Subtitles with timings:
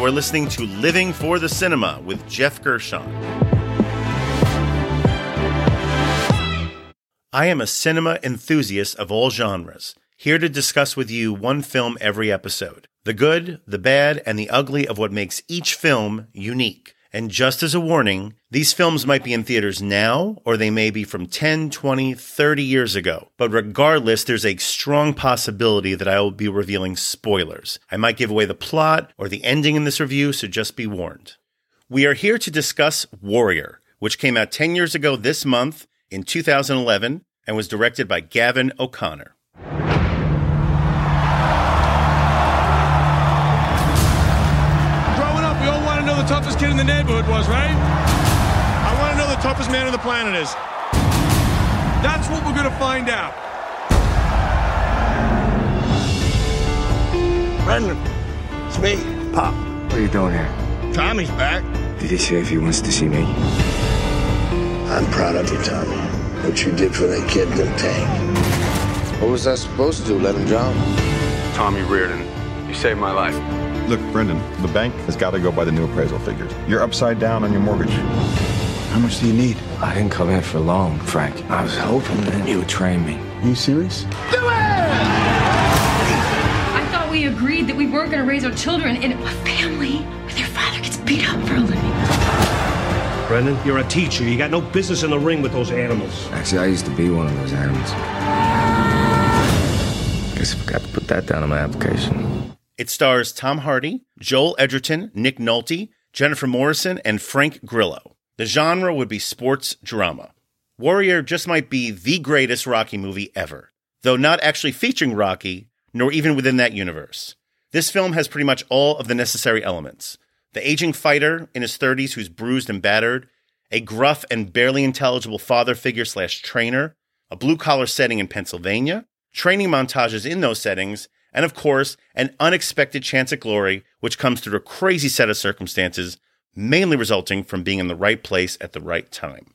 [0.00, 3.02] You are listening to Living for the Cinema with Jeff Gershon.
[7.34, 11.98] I am a cinema enthusiast of all genres, here to discuss with you one film
[12.00, 16.94] every episode the good, the bad, and the ugly of what makes each film unique.
[17.12, 20.90] And just as a warning, these films might be in theaters now, or they may
[20.90, 23.30] be from 10, 20, 30 years ago.
[23.36, 27.80] But regardless, there's a strong possibility that I will be revealing spoilers.
[27.90, 30.86] I might give away the plot or the ending in this review, so just be
[30.86, 31.34] warned.
[31.88, 36.22] We are here to discuss Warrior, which came out 10 years ago this month in
[36.22, 39.34] 2011 and was directed by Gavin O'Connor.
[46.60, 47.74] Kid in the neighborhood was, right?
[47.74, 50.52] I want to know the toughest man on the planet is.
[52.04, 53.32] That's what we're going to find out.
[57.64, 57.96] Brendan,
[58.66, 58.96] it's me,
[59.32, 59.54] Pop.
[59.84, 60.92] What are you doing here?
[60.92, 61.64] Tommy's back.
[61.98, 63.24] Did he say if he wants to see me?
[64.92, 65.96] I'm proud of you, Tommy.
[66.44, 69.22] What you did for that kid in the tank.
[69.22, 70.18] What was I supposed to do?
[70.18, 70.74] Let him drown?
[71.54, 72.28] Tommy Reardon,
[72.68, 73.59] you saved my life.
[73.90, 76.52] Look, Brendan, the bank has got to go by the new appraisal figures.
[76.68, 77.90] You're upside down on your mortgage.
[77.90, 79.56] How much do you need?
[79.80, 81.34] I didn't come in for long, Frank.
[81.50, 83.18] I was hoping that you would train me.
[83.18, 84.02] Are you serious?
[84.02, 84.52] Do it!
[86.72, 89.96] I thought we agreed that we weren't going to raise our children in a family
[89.96, 91.80] where their father gets beat up for a living.
[93.26, 94.22] Brendan, you're a teacher.
[94.22, 96.28] You got no business in the ring with those animals.
[96.28, 97.90] Actually, I used to be one of those animals.
[97.90, 97.98] I
[100.36, 102.54] Guess I forgot to put that down on my application.
[102.80, 108.16] It stars Tom Hardy, Joel Edgerton, Nick Nolte, Jennifer Morrison, and Frank Grillo.
[108.38, 110.32] The genre would be sports drama.
[110.78, 116.10] Warrior just might be the greatest Rocky movie ever, though not actually featuring Rocky, nor
[116.10, 117.34] even within that universe.
[117.70, 120.16] This film has pretty much all of the necessary elements.
[120.54, 123.28] The aging fighter in his 30s who's bruised and battered,
[123.70, 126.96] a gruff and barely intelligible father figure slash trainer,
[127.30, 132.34] a blue collar setting in Pennsylvania, training montages in those settings, and of course, an
[132.40, 136.18] unexpected chance at glory, which comes through a crazy set of circumstances,
[136.54, 139.54] mainly resulting from being in the right place at the right time.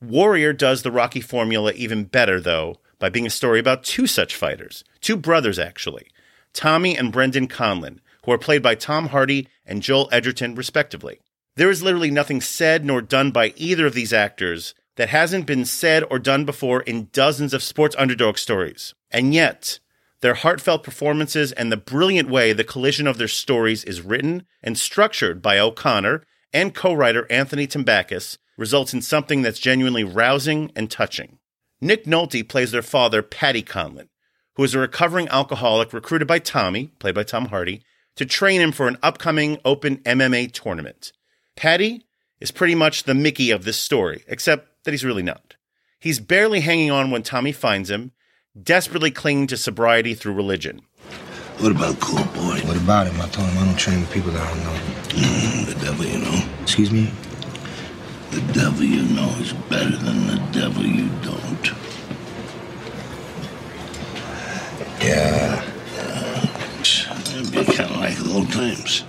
[0.00, 4.34] Warrior does the Rocky formula even better, though, by being a story about two such
[4.34, 6.06] fighters, two brothers actually,
[6.52, 11.20] Tommy and Brendan Conlon, who are played by Tom Hardy and Joel Edgerton, respectively.
[11.56, 15.64] There is literally nothing said nor done by either of these actors that hasn't been
[15.64, 18.94] said or done before in dozens of sports underdog stories.
[19.10, 19.78] And yet,
[20.20, 24.78] their heartfelt performances and the brilliant way the collision of their stories is written and
[24.78, 26.22] structured by O'Connor
[26.52, 31.38] and co writer Anthony Tambakis results in something that's genuinely rousing and touching.
[31.80, 34.08] Nick Nolte plays their father, Paddy Conlon,
[34.56, 37.82] who is a recovering alcoholic recruited by Tommy, played by Tom Hardy,
[38.16, 41.12] to train him for an upcoming open MMA tournament.
[41.56, 42.04] Paddy
[42.38, 45.56] is pretty much the Mickey of this story, except that he's really not.
[45.98, 48.12] He's barely hanging on when Tommy finds him,
[48.60, 50.82] desperately clinging to sobriety through religion.
[51.58, 52.60] What about Cool Boy?
[52.66, 53.20] What about him?
[53.20, 54.80] I told him I don't train with people that I don't know.
[55.10, 56.42] Mm, the devil you know.
[56.62, 57.12] Excuse me?
[58.30, 61.70] The devil you know is better than the devil you don't.
[65.02, 65.66] Yeah.
[66.80, 69.04] It'd be kind of like the old times.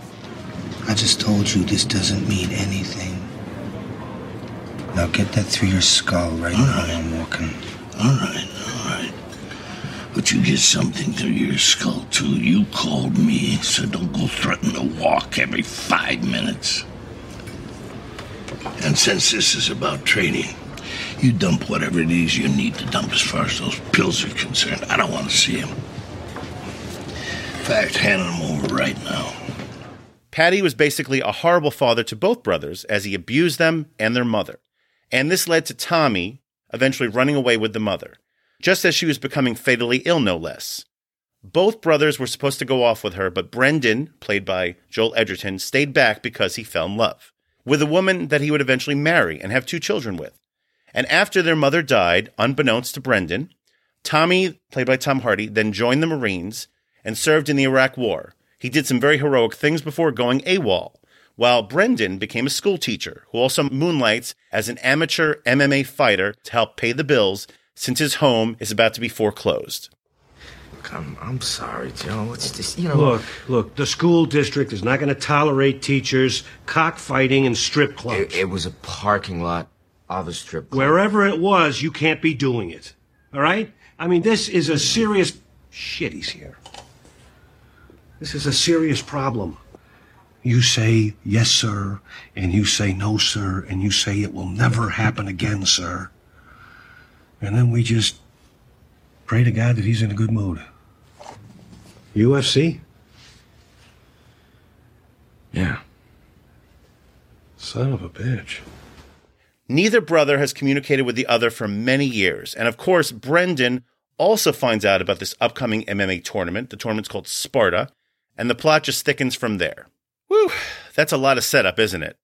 [0.88, 3.18] I just told you this doesn't mean anything.
[4.96, 7.50] Now get that through your skull right now while I'm walking.
[8.00, 9.01] All right, all right.
[10.14, 12.28] But you get something through your skull, too.
[12.28, 16.84] You called me, so don't go threaten to walk every five minutes.
[18.84, 20.54] And since this is about training,
[21.20, 24.36] you dump whatever it is you need to dump as far as those pills are
[24.36, 24.84] concerned.
[24.90, 25.70] I don't want to see them.
[25.70, 29.34] In fact, hand them over right now.
[30.32, 34.26] Paddy was basically a horrible father to both brothers as he abused them and their
[34.26, 34.60] mother.
[35.12, 36.42] And this led to Tommy
[36.74, 38.16] eventually running away with the mother,
[38.62, 40.86] just as she was becoming fatally ill, no less.
[41.44, 45.58] Both brothers were supposed to go off with her, but Brendan, played by Joel Edgerton,
[45.58, 47.32] stayed back because he fell in love
[47.66, 50.40] with a woman that he would eventually marry and have two children with.
[50.94, 53.50] And after their mother died, unbeknownst to Brendan,
[54.04, 56.68] Tommy, played by Tom Hardy, then joined the Marines
[57.04, 58.34] and served in the Iraq War.
[58.60, 60.96] He did some very heroic things before going AWOL,
[61.36, 66.52] while Brendan became a school teacher who also moonlights as an amateur MMA fighter to
[66.52, 69.90] help pay the bills since his home is about to be foreclosed.
[70.92, 72.34] I'm, I'm sorry, Joe.
[72.34, 72.96] It's just, you know.
[72.96, 78.20] Look, look, the school district is not going to tolerate teachers cockfighting and strip clubs.
[78.20, 79.68] It, it was a parking lot
[80.10, 80.78] of a strip club.
[80.78, 82.94] Wherever it was, you can't be doing it.
[83.34, 83.72] All right?
[83.98, 85.38] I mean, this is a serious.
[85.70, 86.58] Shit, he's here.
[88.20, 89.58] This is a serious problem.
[90.44, 92.02] You say, yes, sir,
[92.36, 96.10] and you say, no, sir, and you say, it will never happen again, sir.
[97.42, 98.18] And then we just
[99.26, 100.62] pray to God that he's in a good mood.
[102.16, 102.80] UFC?
[105.52, 105.80] Yeah.
[107.58, 108.60] Son of a bitch.
[109.68, 112.54] Neither brother has communicated with the other for many years.
[112.54, 113.84] And of course, Brendan
[114.18, 116.70] also finds out about this upcoming MMA tournament.
[116.70, 117.90] The tournament's called Sparta,
[118.38, 119.88] and the plot just thickens from there.
[120.28, 120.52] Whew,
[120.94, 122.18] that's a lot of setup, isn't it?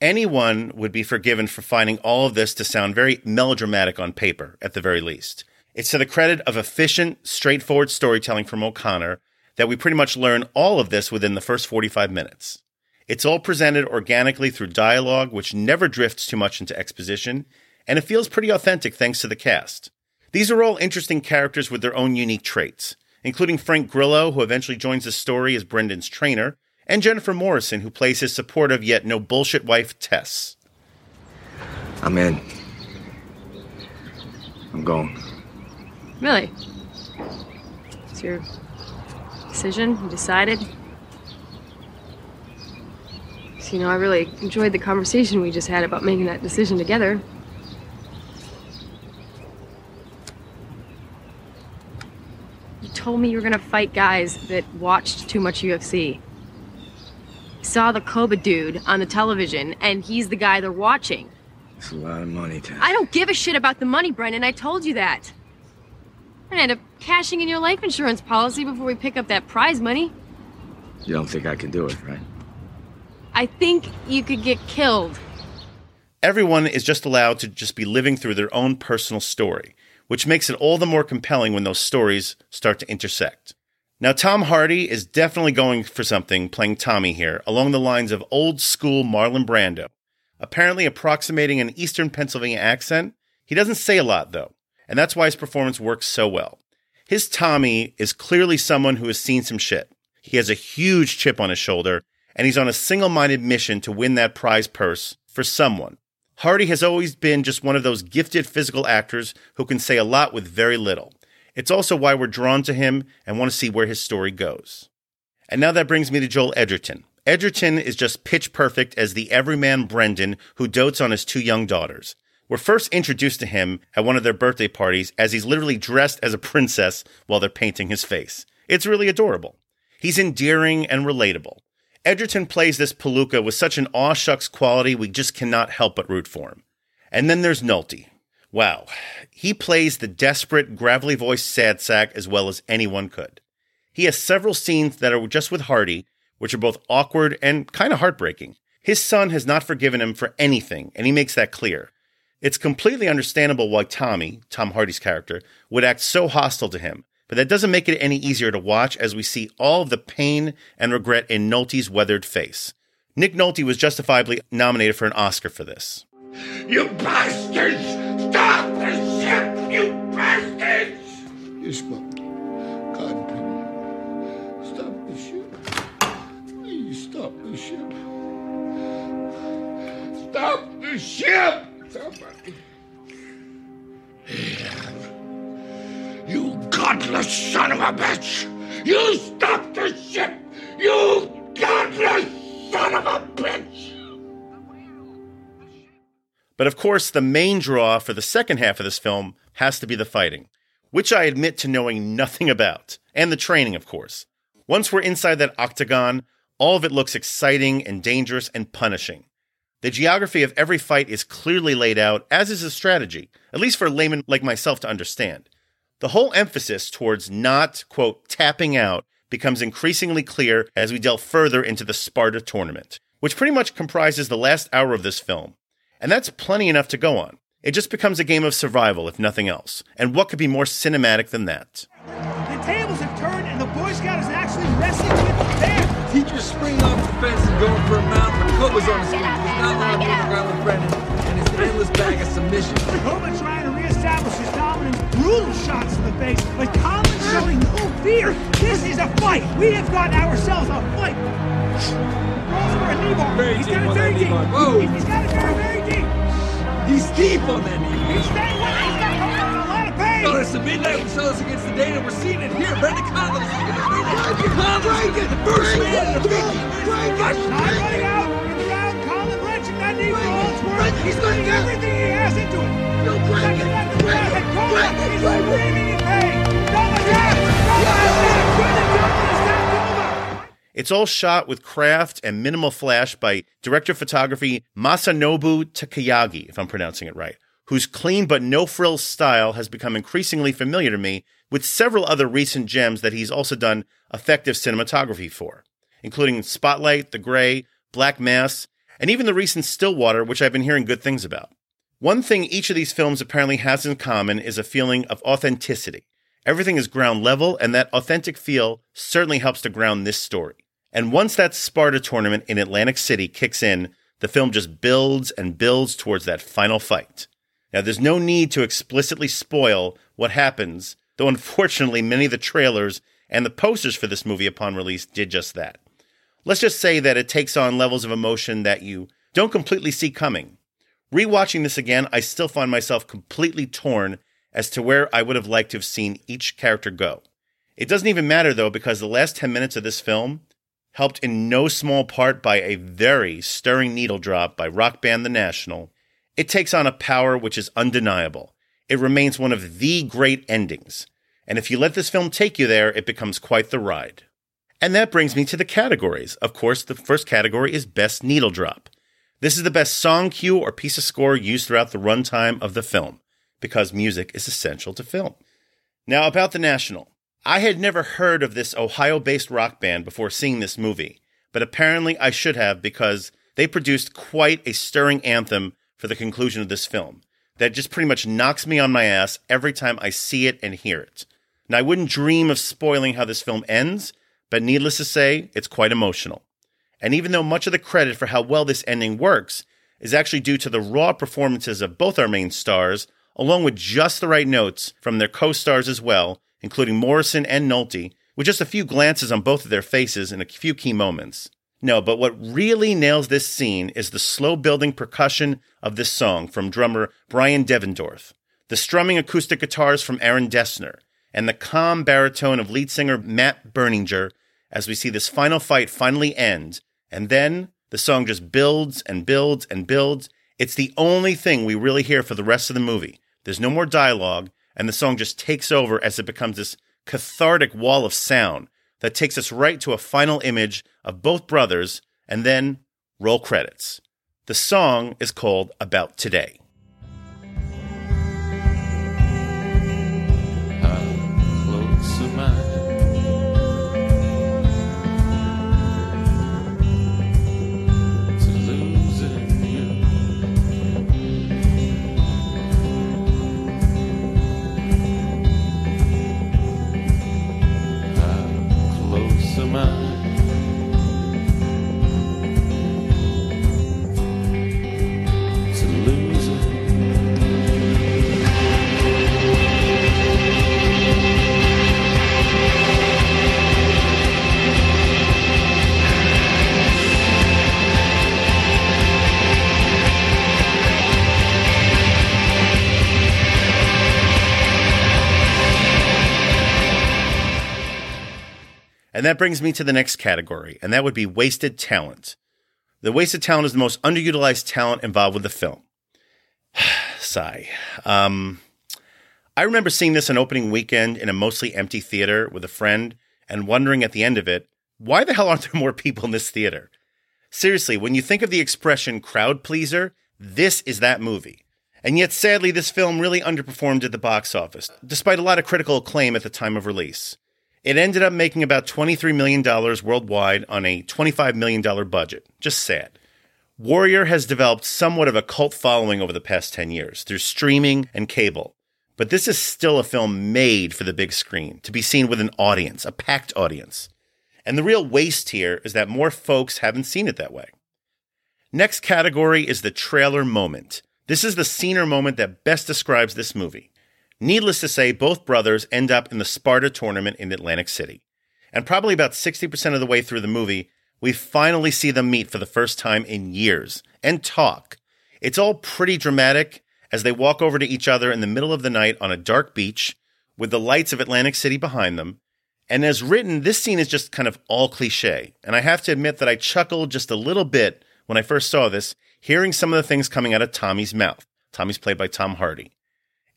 [0.00, 4.56] Anyone would be forgiven for finding all of this to sound very melodramatic on paper,
[4.62, 5.44] at the very least.
[5.74, 9.20] It's to the credit of efficient, straightforward storytelling from O'Connor
[9.56, 12.62] that we pretty much learn all of this within the first 45 minutes.
[13.08, 17.44] It's all presented organically through dialogue, which never drifts too much into exposition,
[17.86, 19.90] and it feels pretty authentic thanks to the cast.
[20.32, 24.78] These are all interesting characters with their own unique traits, including Frank Grillo, who eventually
[24.78, 26.56] joins the story as Brendan's trainer,
[26.90, 30.56] and Jennifer Morrison, who plays his supportive yet no bullshit wife, Tess.
[32.02, 32.40] I'm in.
[34.72, 35.16] I'm going.
[36.20, 36.50] Really?
[38.10, 38.40] It's your
[39.48, 40.02] decision?
[40.02, 40.58] You decided?
[43.60, 46.76] So, you know, I really enjoyed the conversation we just had about making that decision
[46.76, 47.20] together.
[52.82, 56.20] You told me you were gonna fight guys that watched too much UFC.
[57.70, 61.30] Saw the Koba dude on the television, and he's the guy they're watching.
[61.78, 62.76] It's a lot of money, Tess.
[62.82, 64.42] I don't give a shit about the money, Brendan.
[64.42, 65.32] I told you that.
[66.46, 69.46] We're gonna end up cashing in your life insurance policy before we pick up that
[69.46, 70.12] prize money.
[71.04, 72.18] You don't think I can do it, right?
[73.34, 75.20] I think you could get killed.
[76.24, 79.76] Everyone is just allowed to just be living through their own personal story,
[80.08, 83.54] which makes it all the more compelling when those stories start to intersect.
[84.02, 88.24] Now, Tom Hardy is definitely going for something playing Tommy here, along the lines of
[88.30, 89.88] old school Marlon Brando.
[90.38, 93.12] Apparently approximating an Eastern Pennsylvania accent,
[93.44, 94.54] he doesn't say a lot though,
[94.88, 96.58] and that's why his performance works so well.
[97.06, 99.92] His Tommy is clearly someone who has seen some shit.
[100.22, 102.02] He has a huge chip on his shoulder,
[102.34, 105.98] and he's on a single minded mission to win that prize purse for someone.
[106.36, 110.04] Hardy has always been just one of those gifted physical actors who can say a
[110.04, 111.12] lot with very little.
[111.54, 114.88] It's also why we're drawn to him and want to see where his story goes.
[115.48, 117.04] And now that brings me to Joel Edgerton.
[117.26, 121.66] Edgerton is just pitch perfect as the everyman Brendan who dotes on his two young
[121.66, 122.16] daughters.
[122.48, 126.18] We're first introduced to him at one of their birthday parties as he's literally dressed
[126.22, 128.46] as a princess while they're painting his face.
[128.68, 129.56] It's really adorable.
[130.00, 131.58] He's endearing and relatable.
[132.04, 136.08] Edgerton plays this Palooka with such an aw shucks quality we just cannot help but
[136.08, 136.62] root for him.
[137.12, 138.06] And then there's Nolte.
[138.52, 138.86] Wow,
[139.30, 143.40] he plays the desperate, gravelly voiced sad sack as well as anyone could.
[143.92, 146.06] He has several scenes that are just with Hardy,
[146.38, 148.56] which are both awkward and kind of heartbreaking.
[148.82, 151.90] His son has not forgiven him for anything, and he makes that clear.
[152.40, 157.36] It's completely understandable why Tommy, Tom Hardy's character, would act so hostile to him, but
[157.36, 160.54] that doesn't make it any easier to watch as we see all of the pain
[160.78, 162.72] and regret in Nolte's weathered face.
[163.14, 166.06] Nick Nolte was justifiably nominated for an Oscar for this.
[166.66, 167.99] You bastards!
[171.70, 172.16] You spoke.
[172.96, 173.54] God pity.
[174.74, 175.48] Stop the ship.
[176.48, 177.92] Please stop the ship.
[180.30, 181.66] Stop the ship!
[181.88, 182.54] Somebody.
[186.26, 188.50] You godless son of a bitch!
[188.84, 190.34] You stop the ship!
[190.76, 193.92] You godless son of a bitch!
[196.56, 199.86] But of course, the main draw for the second half of this film has to
[199.86, 200.48] be the fighting,
[200.90, 204.26] which I admit to knowing nothing about, and the training, of course.
[204.66, 206.24] Once we're inside that octagon,
[206.58, 209.24] all of it looks exciting and dangerous and punishing.
[209.82, 213.78] The geography of every fight is clearly laid out, as is the strategy, at least
[213.78, 215.48] for a layman like myself to understand.
[216.00, 221.62] The whole emphasis towards not, quote, tapping out becomes increasingly clear as we delve further
[221.62, 225.54] into the Sparta tournament, which pretty much comprises the last hour of this film.
[226.00, 227.38] And that's plenty enough to go on.
[227.62, 229.82] It just becomes a game of survival, if nothing else.
[229.96, 231.86] And what could be more cinematic than that?
[232.06, 235.84] The tables have turned, and the Boy Scout is actually messing with the band.
[236.10, 239.20] Teachers spring off the fence and going for a mount when Koba's on the street.
[239.20, 240.94] He's not allowed to move around with Brendan,
[241.28, 242.74] and his endless bag of submission.
[243.04, 244.96] Koba trying to reestablish his dominance.
[245.16, 248.32] Brutal shots in the face, but Conlon showing no fear.
[248.56, 249.44] This is a fight.
[249.58, 251.16] We have got ourselves a fight.
[252.48, 253.36] Rolls for a knee bar.
[253.36, 254.22] Very He's deep got it on very deep.
[254.24, 254.46] knee bar.
[254.48, 254.80] Whoa.
[254.80, 256.06] He's got it very, very deep.
[256.90, 258.18] He's deep on that knee.
[258.18, 258.82] He's staying with it.
[258.82, 260.22] He's got a lot of pain.
[260.26, 262.02] No, us to midnight us against the Dana.
[262.02, 262.74] We're seeing it here.
[262.82, 264.18] Brendan Conlon is looking to bring it.
[264.58, 268.26] Conlon's the first man in the big I'm running out
[268.58, 268.98] the ground.
[269.06, 270.98] Conlon wrenching that knee for all it's worth.
[271.06, 272.74] He's putting everything he has into it.
[273.06, 273.70] No, break it.
[274.02, 274.50] Break it.
[275.30, 275.99] Break
[280.72, 286.58] It's all shot with craft and minimal flash by director of photography Masanobu Takayanagi, if
[286.58, 287.36] I'm pronouncing it right,
[287.66, 292.28] whose clean but no frills style has become increasingly familiar to me with several other
[292.28, 293.84] recent gems that he's also done
[294.14, 295.64] effective cinematography for,
[296.02, 298.68] including Spotlight, The Grey, Black Mass,
[299.00, 301.50] and even the recent Stillwater, which I've been hearing good things about.
[301.98, 306.04] One thing each of these films apparently has in common is a feeling of authenticity.
[306.46, 310.54] Everything is ground level, and that authentic feel certainly helps to ground this story.
[310.92, 315.58] And once that Sparta tournament in Atlantic City kicks in, the film just builds and
[315.58, 317.26] builds towards that final fight.
[317.72, 323.00] Now, there's no need to explicitly spoil what happens, though unfortunately, many of the trailers
[323.28, 325.78] and the posters for this movie upon release did just that.
[326.44, 330.10] Let's just say that it takes on levels of emotion that you don't completely see
[330.10, 330.56] coming.
[331.14, 334.18] Rewatching this again, I still find myself completely torn
[334.52, 337.22] as to where I would have liked to have seen each character go.
[337.76, 340.42] It doesn't even matter though, because the last 10 minutes of this film,
[340.92, 345.30] helped in no small part by a very stirring needle drop by rock band The
[345.30, 345.90] National,
[346.36, 348.54] it takes on a power which is undeniable.
[348.88, 351.06] It remains one of the great endings.
[351.46, 354.24] And if you let this film take you there, it becomes quite the ride.
[354.80, 356.36] And that brings me to the categories.
[356.36, 358.88] Of course, the first category is Best Needle Drop.
[359.40, 362.74] This is the best song cue or piece of score used throughout the runtime of
[362.74, 363.20] the film,
[363.60, 365.34] because music is essential to film.
[366.06, 367.10] Now, about The National.
[367.44, 371.20] I had never heard of this Ohio based rock band before seeing this movie,
[371.52, 376.62] but apparently I should have because they produced quite a stirring anthem for the conclusion
[376.62, 377.22] of this film
[377.58, 380.74] that just pretty much knocks me on my ass every time I see it and
[380.74, 381.26] hear it.
[381.68, 384.12] Now, I wouldn't dream of spoiling how this film ends,
[384.50, 386.42] but needless to say, it's quite emotional.
[387.00, 389.64] And even though much of the credit for how well this ending works
[390.00, 393.06] is actually due to the raw performances of both our main stars,
[393.40, 397.68] along with just the right notes from their co stars as well, including Morrison and
[397.68, 400.92] Nolte, with just a few glances on both of their faces in a few key
[400.92, 401.48] moments.
[401.82, 406.46] No, but what really nails this scene is the slow building percussion of this song
[406.46, 408.34] from drummer Bryan Devendorf,
[408.68, 410.98] the strumming acoustic guitars from Aaron Dessner,
[411.32, 414.30] and the calm baritone of lead singer Matt Berninger
[414.70, 416.80] as we see this final fight finally end.
[417.10, 420.28] And then the song just builds and builds and builds.
[420.58, 423.19] It's the only thing we really hear for the rest of the movie.
[423.44, 427.74] There's no more dialogue, and the song just takes over as it becomes this cathartic
[427.74, 428.68] wall of sound
[429.00, 432.78] that takes us right to a final image of both brothers and then
[433.18, 434.00] roll credits.
[434.46, 436.59] The song is called About Today.
[489.20, 492.36] And that brings me to the next category, and that would be wasted talent.
[493.02, 495.82] The wasted talent is the most underutilized talent involved with the film.
[497.18, 497.68] Sigh.
[498.06, 498.62] Um,
[499.58, 503.14] I remember seeing this on opening weekend in a mostly empty theater with a friend
[503.46, 506.30] and wondering at the end of it, why the hell aren't there more people in
[506.30, 506.90] this theater?
[507.50, 511.66] Seriously, when you think of the expression crowd pleaser, this is that movie.
[512.02, 515.66] And yet, sadly, this film really underperformed at the box office, despite a lot of
[515.66, 517.36] critical acclaim at the time of release.
[517.82, 519.62] It ended up making about $23 million
[520.04, 522.46] worldwide on a $25 million budget.
[522.60, 523.18] Just sad.
[523.78, 528.10] Warrior has developed somewhat of a cult following over the past 10 years through streaming
[528.12, 528.74] and cable.
[529.16, 532.40] But this is still a film made for the big screen, to be seen with
[532.40, 534.10] an audience, a packed audience.
[534.66, 537.70] And the real waste here is that more folks haven't seen it that way.
[538.72, 541.00] Next category is the trailer moment.
[541.26, 543.89] This is the scene or moment that best describes this movie.
[544.40, 548.22] Needless to say, both brothers end up in the Sparta tournament in Atlantic City.
[548.72, 550.88] And probably about 60% of the way through the movie,
[551.20, 554.96] we finally see them meet for the first time in years and talk.
[555.40, 556.82] It's all pretty dramatic
[557.12, 559.36] as they walk over to each other in the middle of the night on a
[559.36, 560.16] dark beach
[560.56, 562.40] with the lights of Atlantic City behind them.
[562.88, 565.54] And as written, this scene is just kind of all cliche.
[565.62, 568.70] And I have to admit that I chuckled just a little bit when I first
[568.70, 571.46] saw this, hearing some of the things coming out of Tommy's mouth.
[571.72, 572.92] Tommy's played by Tom Hardy.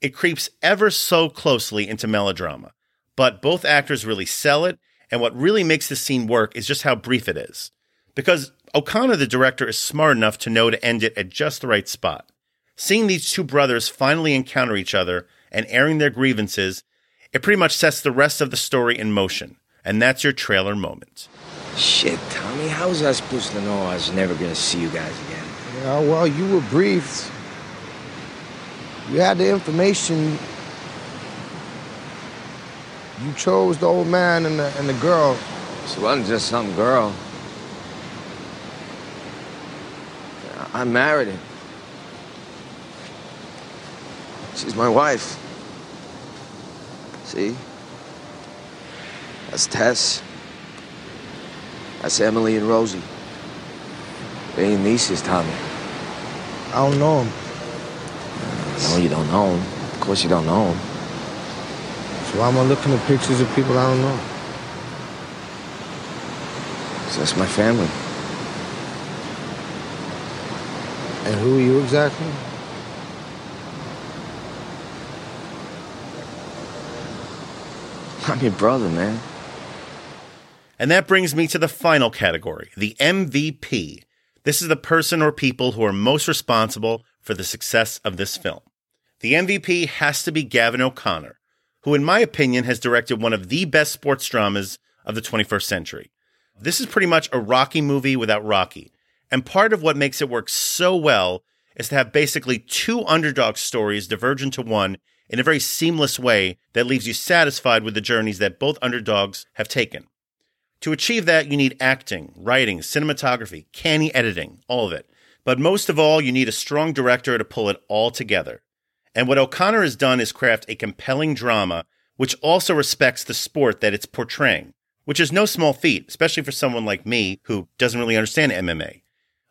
[0.04, 2.74] It creeps ever so closely into melodrama,
[3.16, 4.78] but both actors really sell it.
[5.10, 7.72] And what really makes this scene work is just how brief it is.
[8.14, 11.68] Because O'Connor, the director, is smart enough to know to end it at just the
[11.68, 12.30] right spot.
[12.76, 16.84] Seeing these two brothers finally encounter each other and airing their grievances,
[17.32, 19.56] it pretty much sets the rest of the story in motion.
[19.86, 21.30] And that's your trailer moment.
[21.78, 25.18] Shit, Tommy, how was I supposed to know I was never gonna see you guys
[25.28, 25.46] again?
[25.78, 27.32] Yeah, well, you were briefed.
[29.12, 30.38] You had the information.
[33.24, 35.38] You chose the old man and the, and the girl.
[35.88, 37.14] She wasn't just some girl.
[40.74, 41.40] I married her.
[44.56, 45.40] She's my wife.
[47.26, 47.56] See?
[49.50, 50.22] That's Tess.
[52.02, 53.02] That's Emily and Rosie.
[54.56, 55.52] They ain't nieces, Tommy.
[56.70, 57.43] I don't know him.
[58.82, 59.60] No, you don't know 'em.
[59.94, 60.80] Of course you don't know 'em.
[62.32, 64.20] So why am I looking at pictures of people I don't know?
[67.06, 67.88] 'Cause that's my family.
[71.26, 72.28] And who are you exactly?
[78.28, 79.20] I'm your brother, man.
[80.80, 84.04] And that brings me to the final category, the MVP.
[84.44, 88.38] This is the person or people who are most responsible for the success of this
[88.38, 88.60] film.
[89.22, 91.40] The MVP has to be Gavin O'Connor,
[91.82, 95.64] who, in my opinion, has directed one of the best sports dramas of the 21st
[95.64, 96.12] century.
[96.60, 98.92] This is pretty much a Rocky movie without Rocky.
[99.32, 101.44] And part of what makes it work so well
[101.76, 104.98] is to have basically two underdog stories diverge into one
[105.30, 109.46] in a very seamless way that leaves you satisfied with the journeys that both underdogs
[109.54, 110.06] have taken.
[110.82, 115.10] To achieve that, you need acting, writing, cinematography, canny editing, all of it.
[115.46, 118.64] But most of all, you need a strong director to pull it all together.
[119.16, 123.82] And what O'Connor has done is craft a compelling drama which also respects the sport
[123.82, 124.74] that it's portraying,
[125.06, 129.02] which is no small feat, especially for someone like me who doesn't really understand MMA.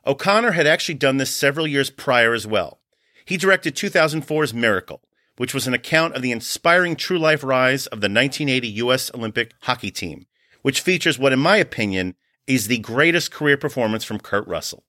[0.07, 2.81] O'Connor had actually done this several years prior as well.
[3.25, 5.03] He directed 2004's Miracle,
[5.37, 9.11] which was an account of the inspiring true life rise of the 1980 U.S.
[9.15, 10.27] Olympic hockey team,
[10.63, 12.15] which features what, in my opinion,
[12.47, 14.85] is the greatest career performance from Kurt Russell.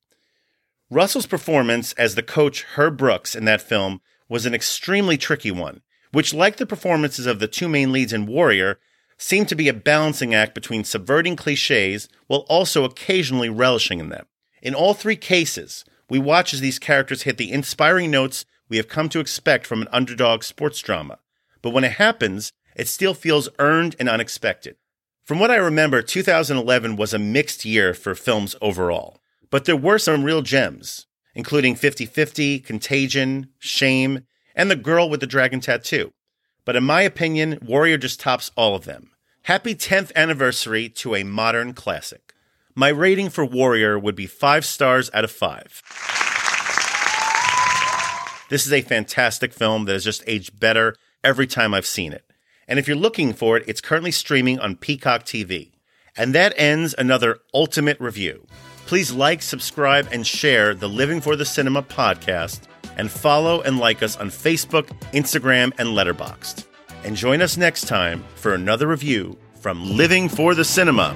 [0.94, 5.82] Russell's performance as the coach Herb Brooks in that film was an extremely tricky one,
[6.12, 8.80] which, like the performances of the two main leads in Warrior,
[9.18, 14.28] seemed to be a balancing act between subverting cliches while also occasionally relishing in them.
[14.62, 18.88] In all three cases, we watch as these characters hit the inspiring notes we have
[18.88, 21.18] come to expect from an underdog sports drama.
[21.64, 24.76] But when it happens, it still feels earned and unexpected.
[25.24, 29.23] From what I remember, 2011 was a mixed year for films overall,
[29.54, 35.20] but there were some real gems, including 50 50, Contagion, Shame, and The Girl with
[35.20, 36.12] the Dragon Tattoo.
[36.66, 39.12] But in my opinion, Warrior just tops all of them.
[39.44, 42.34] Happy 10th anniversary to a modern classic.
[42.74, 45.84] My rating for Warrior would be 5 stars out of 5.
[48.50, 52.26] This is a fantastic film that has just aged better every time I've seen it.
[52.68, 55.74] And if you're looking for it, it's currently streaming on Peacock TV.
[56.18, 58.48] And that ends another ultimate review.
[58.86, 62.62] Please like, subscribe, and share the Living for the Cinema podcast,
[62.98, 66.66] and follow and like us on Facebook, Instagram, and Letterboxd.
[67.04, 71.14] And join us next time for another review from Living for the Cinema.